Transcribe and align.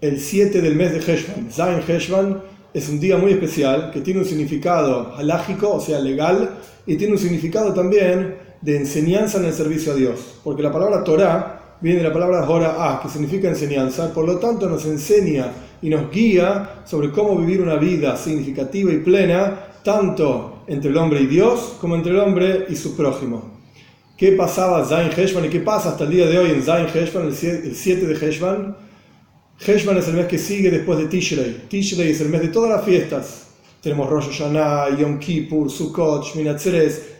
el 0.00 0.20
7 0.20 0.60
del 0.60 0.74
mes 0.74 0.92
de 0.92 0.98
Heshvan. 0.98 1.50
Zain 1.50 1.82
Heshvan 1.86 2.40
es 2.74 2.88
un 2.88 3.00
día 3.00 3.16
muy 3.16 3.32
especial 3.32 3.90
que 3.92 4.00
tiene 4.00 4.20
un 4.20 4.26
significado 4.26 5.14
halágico, 5.16 5.72
o 5.72 5.80
sea, 5.80 5.98
legal, 5.98 6.58
y 6.86 6.96
tiene 6.96 7.14
un 7.14 7.18
significado 7.18 7.72
también 7.72 8.36
de 8.60 8.76
enseñanza 8.76 9.38
en 9.38 9.46
el 9.46 9.52
servicio 9.52 9.92
a 9.92 9.96
Dios. 9.96 10.40
Porque 10.44 10.62
la 10.62 10.72
palabra 10.72 11.02
Torah 11.02 11.78
viene 11.80 11.98
de 11.98 12.08
la 12.08 12.12
palabra 12.12 12.48
Hora'ah, 12.48 13.00
que 13.02 13.08
significa 13.08 13.48
enseñanza, 13.48 14.12
por 14.12 14.26
lo 14.26 14.38
tanto 14.38 14.68
nos 14.68 14.84
enseña 14.84 15.50
y 15.80 15.88
nos 15.88 16.10
guía 16.10 16.82
sobre 16.84 17.10
cómo 17.10 17.36
vivir 17.36 17.60
una 17.60 17.76
vida 17.76 18.16
significativa 18.16 18.92
y 18.92 18.98
plena, 18.98 19.60
tanto 19.82 20.64
entre 20.66 20.90
el 20.90 20.96
hombre 20.96 21.20
y 21.20 21.26
Dios 21.26 21.76
como 21.80 21.94
entre 21.94 22.12
el 22.12 22.18
hombre 22.18 22.66
y 22.68 22.76
su 22.76 22.96
prójimo. 22.96 23.56
¿Qué 24.16 24.32
pasaba 24.32 24.84
Zain 24.84 25.10
Heshvan 25.12 25.44
y 25.44 25.48
qué 25.48 25.60
pasa 25.60 25.90
hasta 25.90 26.04
el 26.04 26.10
día 26.10 26.26
de 26.26 26.38
hoy 26.38 26.50
en 26.50 26.62
Zain 26.62 26.86
Heshvan, 26.86 27.26
el 27.26 27.34
7 27.74 28.06
de 28.06 28.14
Heshvan? 28.14 28.85
Heshvan 29.58 29.96
es 29.98 30.08
el 30.08 30.14
mes 30.14 30.26
que 30.26 30.38
sigue 30.38 30.70
después 30.70 30.98
de 30.98 31.06
Tishrei. 31.06 31.68
Tishrei 31.68 32.10
es 32.10 32.20
el 32.20 32.28
mes 32.28 32.42
de 32.42 32.48
todas 32.48 32.70
las 32.70 32.84
fiestas. 32.84 33.46
Tenemos 33.80 34.08
Rosh 34.08 34.26
Hashanah, 34.26 34.96
Yom 34.98 35.18
Kippur, 35.18 35.70
Sukkot, 35.70 36.24
Shminat 36.24 36.60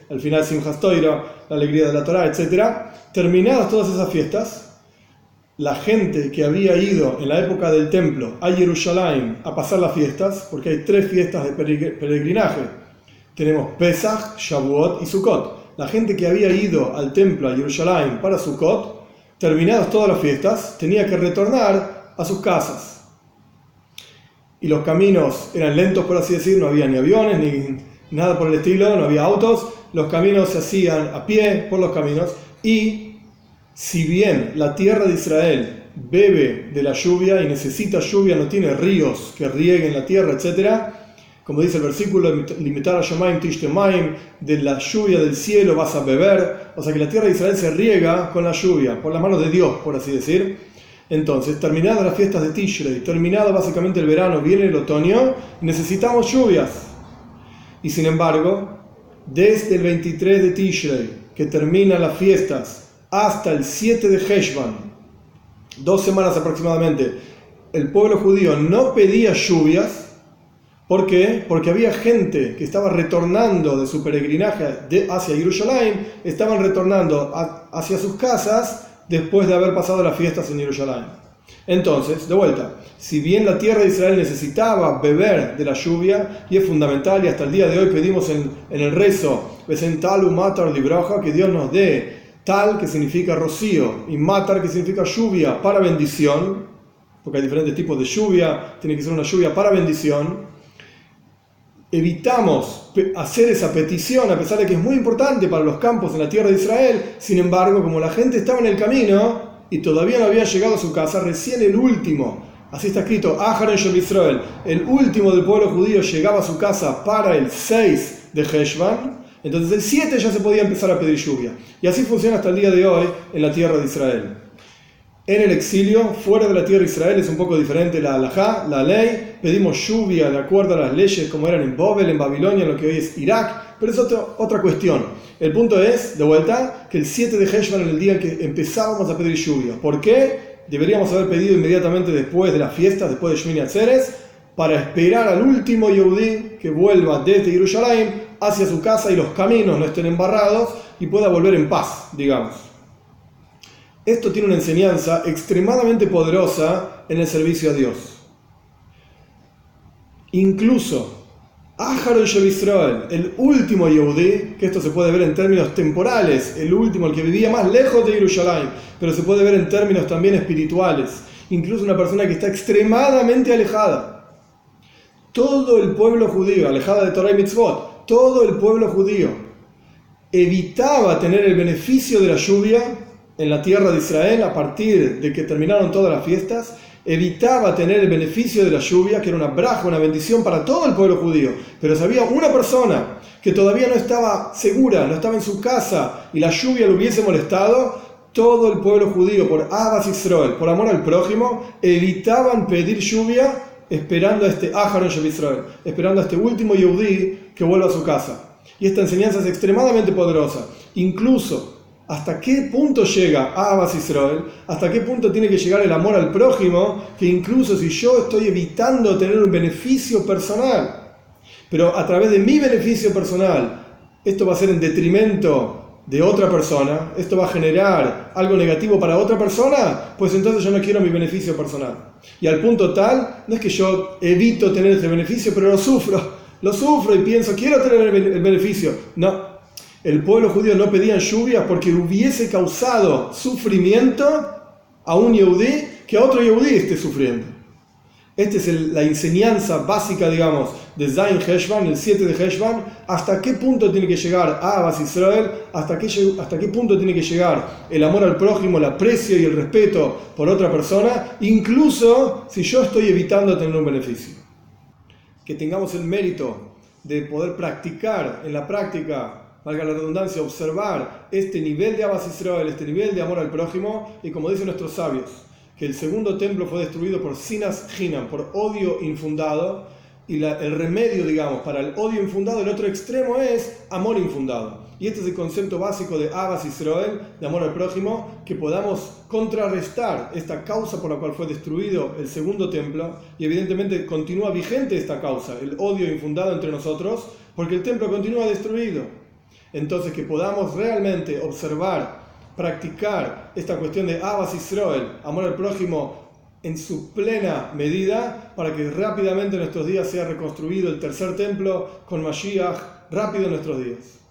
al 0.08 0.20
final 0.20 0.44
Simchas 0.44 0.80
Toira, 0.80 1.24
la 1.48 1.56
alegría 1.56 1.88
de 1.88 1.92
la 1.92 2.04
Torah, 2.04 2.26
etc. 2.26 3.12
Terminadas 3.12 3.68
todas 3.68 3.88
esas 3.88 4.10
fiestas, 4.10 4.78
la 5.58 5.74
gente 5.74 6.30
que 6.30 6.44
había 6.44 6.76
ido 6.76 7.18
en 7.20 7.28
la 7.28 7.40
época 7.40 7.70
del 7.70 7.90
templo 7.90 8.36
a 8.40 8.52
Jerusalén 8.52 9.38
a 9.44 9.54
pasar 9.54 9.78
las 9.78 9.94
fiestas, 9.94 10.48
porque 10.50 10.70
hay 10.70 10.84
tres 10.84 11.10
fiestas 11.10 11.44
de 11.44 11.52
peregrinaje. 11.52 12.62
Tenemos 13.34 13.70
Pesach, 13.78 14.36
Shavuot 14.38 15.02
y 15.02 15.06
Sukkot 15.06 15.66
la 15.76 15.88
gente 15.88 16.16
que 16.16 16.26
había 16.26 16.50
ido 16.50 16.96
al 16.96 17.12
templo 17.12 17.48
a 17.48 17.56
Jerusalén 17.56 18.18
para 18.20 18.38
Sukkot, 18.38 19.06
terminadas 19.38 19.90
todas 19.90 20.08
las 20.08 20.20
fiestas, 20.20 20.76
tenía 20.78 21.06
que 21.06 21.16
retornar 21.16 21.95
a 22.16 22.24
sus 22.24 22.40
casas. 22.40 23.04
Y 24.60 24.68
los 24.68 24.84
caminos 24.84 25.50
eran 25.54 25.76
lentos, 25.76 26.04
por 26.06 26.16
así 26.16 26.34
decir, 26.34 26.58
no 26.58 26.68
había 26.68 26.86
ni 26.86 26.96
aviones 26.96 27.38
ni 27.38 27.76
nada 28.10 28.38
por 28.38 28.48
el 28.48 28.54
estilo, 28.54 28.96
no 28.96 29.04
había 29.04 29.24
autos, 29.24 29.68
los 29.92 30.10
caminos 30.10 30.50
se 30.50 30.58
hacían 30.58 31.10
a 31.14 31.26
pie 31.26 31.66
por 31.68 31.78
los 31.78 31.92
caminos 31.92 32.32
y 32.62 33.18
si 33.74 34.04
bien 34.04 34.52
la 34.56 34.74
tierra 34.74 35.04
de 35.04 35.14
Israel 35.14 35.84
bebe 35.94 36.70
de 36.72 36.82
la 36.82 36.92
lluvia 36.92 37.42
y 37.42 37.48
necesita 37.48 38.00
lluvia, 38.00 38.36
no 38.36 38.48
tiene 38.48 38.74
ríos 38.74 39.34
que 39.36 39.48
rieguen 39.48 39.94
la 39.94 40.06
tierra, 40.06 40.32
etc., 40.32 40.94
como 41.46 41.60
dice 41.60 41.76
el 41.76 41.84
versículo, 41.84 42.44
limitar 42.58 42.96
a 42.96 43.02
Shemaim 43.02 43.38
Tishtemaim, 43.38 44.16
de 44.40 44.58
la 44.58 44.80
lluvia 44.80 45.20
del 45.20 45.36
cielo 45.36 45.76
vas 45.76 45.94
a 45.94 46.02
beber. 46.02 46.72
O 46.74 46.82
sea 46.82 46.92
que 46.92 46.98
la 46.98 47.08
tierra 47.08 47.26
de 47.26 47.32
Israel 47.34 47.56
se 47.56 47.70
riega 47.70 48.32
con 48.32 48.42
la 48.42 48.50
lluvia, 48.50 49.00
por 49.00 49.12
las 49.12 49.22
manos 49.22 49.40
de 49.40 49.48
Dios, 49.48 49.76
por 49.84 49.94
así 49.94 50.10
decir. 50.10 50.58
Entonces, 51.08 51.60
terminadas 51.60 52.04
las 52.04 52.16
fiestas 52.16 52.42
de 52.42 52.50
Tishrei, 52.50 53.00
terminado 53.00 53.52
básicamente 53.52 54.00
el 54.00 54.06
verano, 54.06 54.40
viene 54.40 54.66
el 54.66 54.74
otoño, 54.74 55.34
necesitamos 55.60 56.32
lluvias. 56.32 56.70
Y 57.82 57.90
sin 57.90 58.06
embargo, 58.06 58.78
desde 59.26 59.76
el 59.76 59.82
23 59.82 60.42
de 60.42 60.50
Tishrei, 60.50 61.10
que 61.34 61.46
terminan 61.46 62.02
las 62.02 62.16
fiestas, 62.16 62.88
hasta 63.10 63.52
el 63.52 63.64
7 63.64 64.08
de 64.08 64.16
Heshvan, 64.16 64.74
dos 65.78 66.02
semanas 66.02 66.36
aproximadamente, 66.36 67.12
el 67.72 67.92
pueblo 67.92 68.18
judío 68.18 68.56
no 68.56 68.94
pedía 68.94 69.32
lluvias, 69.32 70.06
¿Por 70.88 71.06
qué? 71.06 71.44
Porque 71.48 71.70
había 71.70 71.92
gente 71.92 72.54
que 72.54 72.62
estaba 72.62 72.90
retornando 72.90 73.76
de 73.76 73.88
su 73.88 74.04
peregrinaje 74.04 74.64
hacia 75.10 75.36
Jerusalén, 75.36 76.12
estaban 76.22 76.62
retornando 76.62 77.32
hacia 77.72 77.98
sus 77.98 78.14
casas 78.14 78.86
después 79.08 79.46
de 79.48 79.54
haber 79.54 79.74
pasado 79.74 80.02
las 80.02 80.16
fiestas 80.16 80.50
en 80.50 80.58
Jerusalén. 80.58 81.04
Entonces, 81.66 82.28
de 82.28 82.34
vuelta, 82.34 82.74
si 82.98 83.20
bien 83.20 83.44
la 83.44 83.58
tierra 83.58 83.82
de 83.82 83.88
Israel 83.88 84.16
necesitaba 84.16 85.00
beber 85.00 85.56
de 85.56 85.64
la 85.64 85.74
lluvia, 85.74 86.46
y 86.50 86.56
es 86.56 86.66
fundamental, 86.66 87.24
y 87.24 87.28
hasta 87.28 87.44
el 87.44 87.52
día 87.52 87.68
de 87.68 87.78
hoy 87.78 87.86
pedimos 87.86 88.30
en, 88.30 88.50
el 88.70 88.92
rezo, 88.92 89.58
que 89.66 91.32
Dios 91.32 91.48
nos 91.48 91.72
dé 91.72 92.16
tal 92.44 92.78
que 92.78 92.86
significa 92.86 93.34
rocío, 93.34 94.04
y 94.08 94.16
matar 94.16 94.62
que 94.62 94.68
significa 94.68 95.02
lluvia 95.04 95.60
para 95.60 95.80
bendición, 95.80 96.66
porque 97.24 97.38
hay 97.38 97.44
diferentes 97.44 97.74
tipos 97.74 97.98
de 97.98 98.04
lluvia, 98.04 98.76
tiene 98.80 98.96
que 98.96 99.02
ser 99.02 99.12
una 99.12 99.24
lluvia 99.24 99.52
para 99.52 99.70
bendición 99.70 100.46
evitamos 101.90 102.92
hacer 103.14 103.50
esa 103.50 103.72
petición, 103.72 104.30
a 104.30 104.38
pesar 104.38 104.58
de 104.58 104.66
que 104.66 104.74
es 104.74 104.78
muy 104.78 104.96
importante 104.96 105.48
para 105.48 105.64
los 105.64 105.78
campos 105.78 106.12
en 106.14 106.20
la 106.20 106.28
tierra 106.28 106.48
de 106.48 106.56
Israel, 106.56 107.02
sin 107.18 107.38
embargo, 107.38 107.82
como 107.82 108.00
la 108.00 108.10
gente 108.10 108.38
estaba 108.38 108.58
en 108.58 108.66
el 108.66 108.76
camino 108.76 109.42
y 109.70 109.78
todavía 109.78 110.18
no 110.18 110.26
había 110.26 110.44
llegado 110.44 110.74
a 110.74 110.78
su 110.78 110.92
casa, 110.92 111.20
recién 111.20 111.62
el 111.62 111.76
último, 111.76 112.44
así 112.72 112.88
está 112.88 113.00
escrito, 113.00 113.38
Israel, 113.94 114.40
el 114.64 114.84
último 114.84 115.30
del 115.30 115.44
pueblo 115.44 115.70
judío 115.70 116.00
llegaba 116.00 116.40
a 116.40 116.42
su 116.42 116.58
casa 116.58 117.04
para 117.04 117.36
el 117.36 117.50
6 117.50 118.30
de 118.32 118.42
Heshvan, 118.42 119.24
entonces 119.44 119.72
el 119.72 119.82
7 119.82 120.18
ya 120.18 120.32
se 120.32 120.40
podía 120.40 120.62
empezar 120.62 120.90
a 120.90 120.98
pedir 120.98 121.16
lluvia. 121.16 121.52
Y 121.80 121.86
así 121.86 122.02
funciona 122.02 122.36
hasta 122.36 122.48
el 122.48 122.56
día 122.56 122.70
de 122.70 122.84
hoy 122.84 123.06
en 123.32 123.42
la 123.42 123.52
tierra 123.52 123.78
de 123.78 123.84
Israel. 123.84 124.45
En 125.28 125.42
el 125.42 125.50
exilio, 125.50 126.14
fuera 126.14 126.46
de 126.46 126.54
la 126.54 126.64
tierra 126.64 126.84
de 126.84 126.88
Israel, 126.88 127.18
es 127.18 127.28
un 127.28 127.36
poco 127.36 127.58
diferente 127.58 128.00
la 128.00 128.14
halajá, 128.14 128.64
la 128.68 128.84
ley. 128.84 129.38
Pedimos 129.42 129.76
lluvia 129.88 130.30
de 130.30 130.38
acuerdo 130.38 130.74
a 130.74 130.76
las 130.76 130.94
leyes 130.94 131.28
como 131.28 131.48
eran 131.48 131.62
en 131.62 131.76
Bobel, 131.76 132.08
en 132.08 132.16
Babilonia, 132.16 132.62
en 132.62 132.70
lo 132.70 132.76
que 132.76 132.86
hoy 132.86 132.98
es 132.98 133.18
Irak. 133.18 133.74
Pero 133.80 133.90
es 133.90 133.98
otra 133.98 134.62
cuestión. 134.62 135.04
El 135.40 135.52
punto 135.52 135.82
es, 135.82 136.16
de 136.16 136.22
vuelta, 136.22 136.86
que 136.88 136.98
el 136.98 137.06
7 137.06 137.38
de 137.38 137.44
Heshvan 137.44 137.80
es 137.80 137.88
el 137.88 137.98
día 137.98 138.12
en 138.12 138.18
que 138.20 138.44
empezábamos 138.44 139.10
a 139.10 139.18
pedir 139.18 139.34
lluvia. 139.34 139.74
¿Por 139.82 140.00
qué? 140.00 140.58
Deberíamos 140.68 141.12
haber 141.12 141.28
pedido 141.28 141.54
inmediatamente 141.54 142.12
después 142.12 142.52
de 142.52 142.60
las 142.60 142.72
fiestas, 142.72 143.10
después 143.10 143.34
de 143.34 143.40
Shmini 143.40 143.58
Atzeres, 143.58 144.14
para 144.54 144.76
esperar 144.76 145.26
al 145.26 145.42
último 145.42 145.90
Yehudí 145.90 146.56
que 146.60 146.70
vuelva 146.70 147.24
desde 147.24 147.50
Jerusalén 147.50 148.26
hacia 148.38 148.64
su 148.64 148.80
casa 148.80 149.10
y 149.10 149.16
los 149.16 149.30
caminos 149.30 149.76
no 149.76 149.86
estén 149.86 150.06
embarrados 150.06 150.68
y 151.00 151.08
pueda 151.08 151.26
volver 151.26 151.56
en 151.56 151.68
paz, 151.68 152.10
digamos. 152.12 152.75
Esto 154.06 154.30
tiene 154.30 154.46
una 154.46 154.56
enseñanza 154.56 155.24
extremadamente 155.26 156.06
poderosa 156.06 157.04
en 157.08 157.18
el 157.18 157.26
servicio 157.26 157.70
a 157.70 157.74
Dios. 157.74 157.96
Incluso 160.30 161.26
Ahar 161.78 162.16
Israel, 162.22 163.02
el 163.10 163.34
último 163.36 163.86
Yehudí, 163.86 164.54
que 164.58 164.66
esto 164.66 164.80
se 164.80 164.88
puede 164.88 165.12
ver 165.12 165.20
en 165.20 165.34
términos 165.34 165.74
temporales, 165.74 166.56
el 166.56 166.72
último, 166.72 167.06
el 167.08 167.14
que 167.14 167.22
vivía 167.22 167.50
más 167.50 167.70
lejos 167.70 168.06
de 168.06 168.12
Jerusalén, 168.12 168.70
pero 168.98 169.12
se 169.12 169.22
puede 169.22 169.44
ver 169.44 169.54
en 169.54 169.68
términos 169.68 170.06
también 170.06 170.36
espirituales, 170.36 171.24
incluso 171.50 171.84
una 171.84 171.94
persona 171.94 172.26
que 172.26 172.32
está 172.32 172.46
extremadamente 172.46 173.52
alejada. 173.52 174.38
Todo 175.32 175.82
el 175.82 175.90
pueblo 175.90 176.28
judío, 176.28 176.66
alejada 176.66 177.04
de 177.04 177.10
Torah 177.10 177.32
y 177.32 177.34
Mitzvot, 177.34 178.06
todo 178.06 178.48
el 178.48 178.56
pueblo 178.56 178.88
judío 178.88 179.28
evitaba 180.32 181.20
tener 181.20 181.44
el 181.44 181.56
beneficio 181.56 182.20
de 182.20 182.28
la 182.28 182.36
lluvia 182.36 182.82
en 183.38 183.50
la 183.50 183.62
tierra 183.62 183.90
de 183.90 183.98
Israel 183.98 184.42
a 184.42 184.54
partir 184.54 185.20
de 185.20 185.32
que 185.32 185.42
terminaron 185.42 185.90
todas 185.90 186.12
las 186.12 186.24
fiestas, 186.24 186.76
evitaba 187.04 187.74
tener 187.74 188.00
el 188.00 188.08
beneficio 188.08 188.64
de 188.64 188.70
la 188.70 188.80
lluvia, 188.80 189.20
que 189.20 189.28
era 189.28 189.38
una 189.38 189.48
braja, 189.48 189.86
una 189.86 189.98
bendición 189.98 190.42
para 190.42 190.64
todo 190.64 190.86
el 190.86 190.94
pueblo 190.94 191.16
judío. 191.16 191.50
Pero 191.80 191.94
si 191.94 192.02
había 192.02 192.22
una 192.24 192.52
persona 192.52 193.18
que 193.40 193.52
todavía 193.52 193.88
no 193.88 193.94
estaba 193.94 194.52
segura, 194.54 195.06
no 195.06 195.14
estaba 195.14 195.34
en 195.34 195.42
su 195.42 195.60
casa 195.60 196.30
y 196.32 196.40
la 196.40 196.50
lluvia 196.50 196.86
le 196.86 196.94
hubiese 196.94 197.22
molestado, 197.22 198.06
todo 198.32 198.70
el 198.70 198.80
pueblo 198.80 199.10
judío, 199.12 199.48
por 199.48 199.62
Abbas 199.70 200.06
Israel, 200.08 200.56
por 200.58 200.68
amor 200.68 200.88
al 200.88 201.02
prójimo, 201.02 201.72
evitaban 201.80 202.66
pedir 202.66 202.98
lluvia 202.98 203.62
esperando 203.88 204.44
a 204.44 204.48
este 204.48 204.72
Aharon 204.74 205.08
Israel, 205.08 205.62
esperando 205.84 206.20
a 206.20 206.24
este 206.24 206.36
último 206.36 206.74
Yehudí 206.74 207.52
que 207.54 207.64
vuelva 207.64 207.86
a 207.86 207.90
su 207.90 208.02
casa. 208.02 208.58
Y 208.78 208.88
esta 208.88 209.00
enseñanza 209.00 209.38
es 209.38 209.46
extremadamente 209.46 210.12
poderosa. 210.12 210.66
Incluso 210.96 211.75
¿Hasta 212.08 212.40
qué 212.40 212.68
punto 212.70 213.02
llega 213.04 213.52
Abbas 213.52 213.96
Israel? 213.96 214.44
¿Hasta 214.68 214.92
qué 214.92 215.00
punto 215.00 215.32
tiene 215.32 215.48
que 215.48 215.58
llegar 215.58 215.80
el 215.80 215.90
amor 215.90 216.14
al 216.14 216.30
prójimo? 216.30 217.02
Que 217.18 217.26
incluso 217.26 217.76
si 217.76 217.88
yo 217.88 218.18
estoy 218.18 218.46
evitando 218.46 219.18
tener 219.18 219.38
un 219.38 219.50
beneficio 219.50 220.24
personal, 220.24 221.16
pero 221.68 221.96
a 221.96 222.06
través 222.06 222.30
de 222.30 222.38
mi 222.38 222.60
beneficio 222.60 223.12
personal, 223.12 223.82
esto 224.24 224.46
va 224.46 224.52
a 224.52 224.56
ser 224.56 224.70
en 224.70 224.78
detrimento 224.78 226.02
de 226.06 226.22
otra 226.22 226.48
persona, 226.48 227.12
esto 227.16 227.36
va 227.36 227.46
a 227.46 227.48
generar 227.48 228.30
algo 228.36 228.56
negativo 228.56 229.00
para 229.00 229.18
otra 229.18 229.36
persona, 229.36 230.14
pues 230.16 230.32
entonces 230.32 230.62
yo 230.62 230.70
no 230.70 230.80
quiero 230.80 231.00
mi 231.00 231.08
beneficio 231.08 231.56
personal. 231.56 232.14
Y 232.40 232.46
al 232.46 232.60
punto 232.60 232.94
tal, 232.94 233.42
no 233.48 233.54
es 233.56 233.60
que 233.60 233.68
yo 233.68 234.18
evito 234.20 234.70
tener 234.70 234.92
ese 234.92 235.08
beneficio, 235.08 235.50
pero 235.52 235.70
lo 235.70 235.78
sufro, 235.78 236.34
lo 236.62 236.72
sufro 236.72 237.16
y 237.16 237.18
pienso, 237.18 237.54
quiero 237.56 237.82
tener 237.82 238.14
el 238.14 238.40
beneficio. 238.40 238.92
No, 239.16 239.55
el 240.06 240.22
pueblo 240.22 240.50
judío 240.50 240.76
no 240.76 240.88
pedía 240.88 241.18
lluvia 241.18 241.66
porque 241.66 241.92
hubiese 241.92 242.48
causado 242.48 243.34
sufrimiento 243.34 244.24
a 245.04 245.16
un 245.16 245.34
yehudí 245.34 245.88
que 246.06 246.16
otro 246.16 246.40
yehudí 246.40 246.76
esté 246.76 246.96
sufriendo. 246.96 247.44
Esta 248.36 248.56
es 248.56 248.68
la 248.92 249.02
enseñanza 249.02 249.78
básica, 249.78 250.30
digamos, 250.30 250.70
de 250.94 251.08
Zain 251.08 251.40
Heshvan, 251.40 251.88
el 251.88 251.96
7 251.96 252.24
de 252.24 252.34
Heshvan, 252.34 252.84
hasta 253.08 253.42
qué 253.42 253.54
punto 253.54 253.90
tiene 253.90 254.06
que 254.06 254.14
llegar 254.14 254.60
Abbas 254.62 255.00
Israel, 255.00 255.50
hasta 255.72 255.98
qué, 255.98 256.06
hasta 256.40 256.56
qué 256.56 256.68
punto 256.68 256.96
tiene 256.96 257.12
que 257.12 257.22
llegar 257.22 257.86
el 257.90 258.04
amor 258.04 258.22
al 258.22 258.36
prójimo, 258.36 258.78
el 258.78 258.84
aprecio 258.84 259.36
y 259.36 259.44
el 259.44 259.56
respeto 259.56 260.20
por 260.36 260.48
otra 260.48 260.70
persona, 260.70 261.36
incluso 261.40 262.46
si 262.48 262.62
yo 262.62 262.84
estoy 262.84 263.08
evitando 263.08 263.58
tener 263.58 263.74
un 263.74 263.84
beneficio. 263.84 264.36
Que 265.44 265.56
tengamos 265.56 265.96
el 265.96 266.04
mérito 266.04 266.76
de 267.02 267.22
poder 267.22 267.56
practicar 267.56 268.42
en 268.44 268.52
la 268.52 268.68
práctica 268.68 269.42
valga 269.66 269.82
la 269.82 269.94
redundancia, 269.94 270.40
observar 270.42 271.26
este 271.32 271.60
nivel 271.60 271.96
de 271.96 272.04
Abbas 272.04 272.28
Israel, 272.28 272.68
este 272.68 272.84
nivel 272.84 273.16
de 273.16 273.20
amor 273.20 273.40
al 273.40 273.50
prójimo, 273.50 274.16
y 274.22 274.30
como 274.30 274.48
dicen 274.48 274.66
nuestros 274.66 274.92
sabios, 274.92 275.24
que 275.76 275.86
el 275.86 275.94
segundo 275.94 276.38
templo 276.38 276.66
fue 276.66 276.78
destruido 276.78 277.20
por 277.20 277.34
sinas 277.34 277.88
hinam, 278.00 278.28
por 278.28 278.50
odio 278.52 278.98
infundado, 279.02 279.88
y 280.28 280.40
el 280.40 280.78
remedio, 280.78 281.26
digamos, 281.26 281.62
para 281.62 281.80
el 281.80 281.94
odio 281.96 282.22
infundado, 282.22 282.60
el 282.60 282.68
otro 282.68 282.86
extremo 282.86 283.38
es 283.38 283.82
amor 283.90 284.18
infundado. 284.18 284.86
Y 285.00 285.08
este 285.08 285.18
es 285.20 285.26
el 285.26 285.34
concepto 285.34 285.80
básico 285.80 286.16
de 286.16 286.32
Abbas 286.32 286.64
Israel, 286.64 287.20
de 287.40 287.46
amor 287.48 287.64
al 287.64 287.74
prójimo, 287.74 288.42
que 288.46 288.54
podamos 288.54 289.14
contrarrestar 289.26 290.30
esta 290.36 290.62
causa 290.62 291.02
por 291.02 291.10
la 291.10 291.16
cual 291.16 291.32
fue 291.32 291.48
destruido 291.48 292.14
el 292.20 292.28
segundo 292.28 292.70
templo, 292.70 293.16
y 293.36 293.46
evidentemente 293.46 294.06
continúa 294.06 294.52
vigente 294.52 294.96
esta 294.96 295.20
causa, 295.20 295.58
el 295.60 295.74
odio 295.80 296.08
infundado 296.12 296.52
entre 296.52 296.70
nosotros, 296.70 297.26
porque 297.56 297.74
el 297.74 297.82
templo 297.82 298.08
continúa 298.08 298.46
destruido. 298.46 299.25
Entonces 299.72 300.12
que 300.12 300.22
podamos 300.22 300.74
realmente 300.74 301.40
observar 301.40 302.26
practicar 302.56 303.52
esta 303.54 303.76
cuestión 303.76 304.06
de 304.06 304.22
Abbas 304.22 304.54
Israel, 304.54 305.18
amor 305.22 305.44
al 305.44 305.54
prójimo, 305.54 306.26
en 306.62 306.76
su 306.78 307.12
plena 307.12 307.70
medida, 307.74 308.52
para 308.56 308.74
que 308.74 308.90
rápidamente 308.90 309.56
en 309.56 309.62
nuestros 309.62 309.86
días 309.86 310.08
sea 310.08 310.26
reconstruido 310.26 310.88
el 310.88 310.98
tercer 310.98 311.36
templo 311.36 311.88
con 312.06 312.22
Mashiach, 312.22 312.78
rápido 313.10 313.44
en 313.44 313.50
nuestros 313.50 313.84
días. 313.84 314.25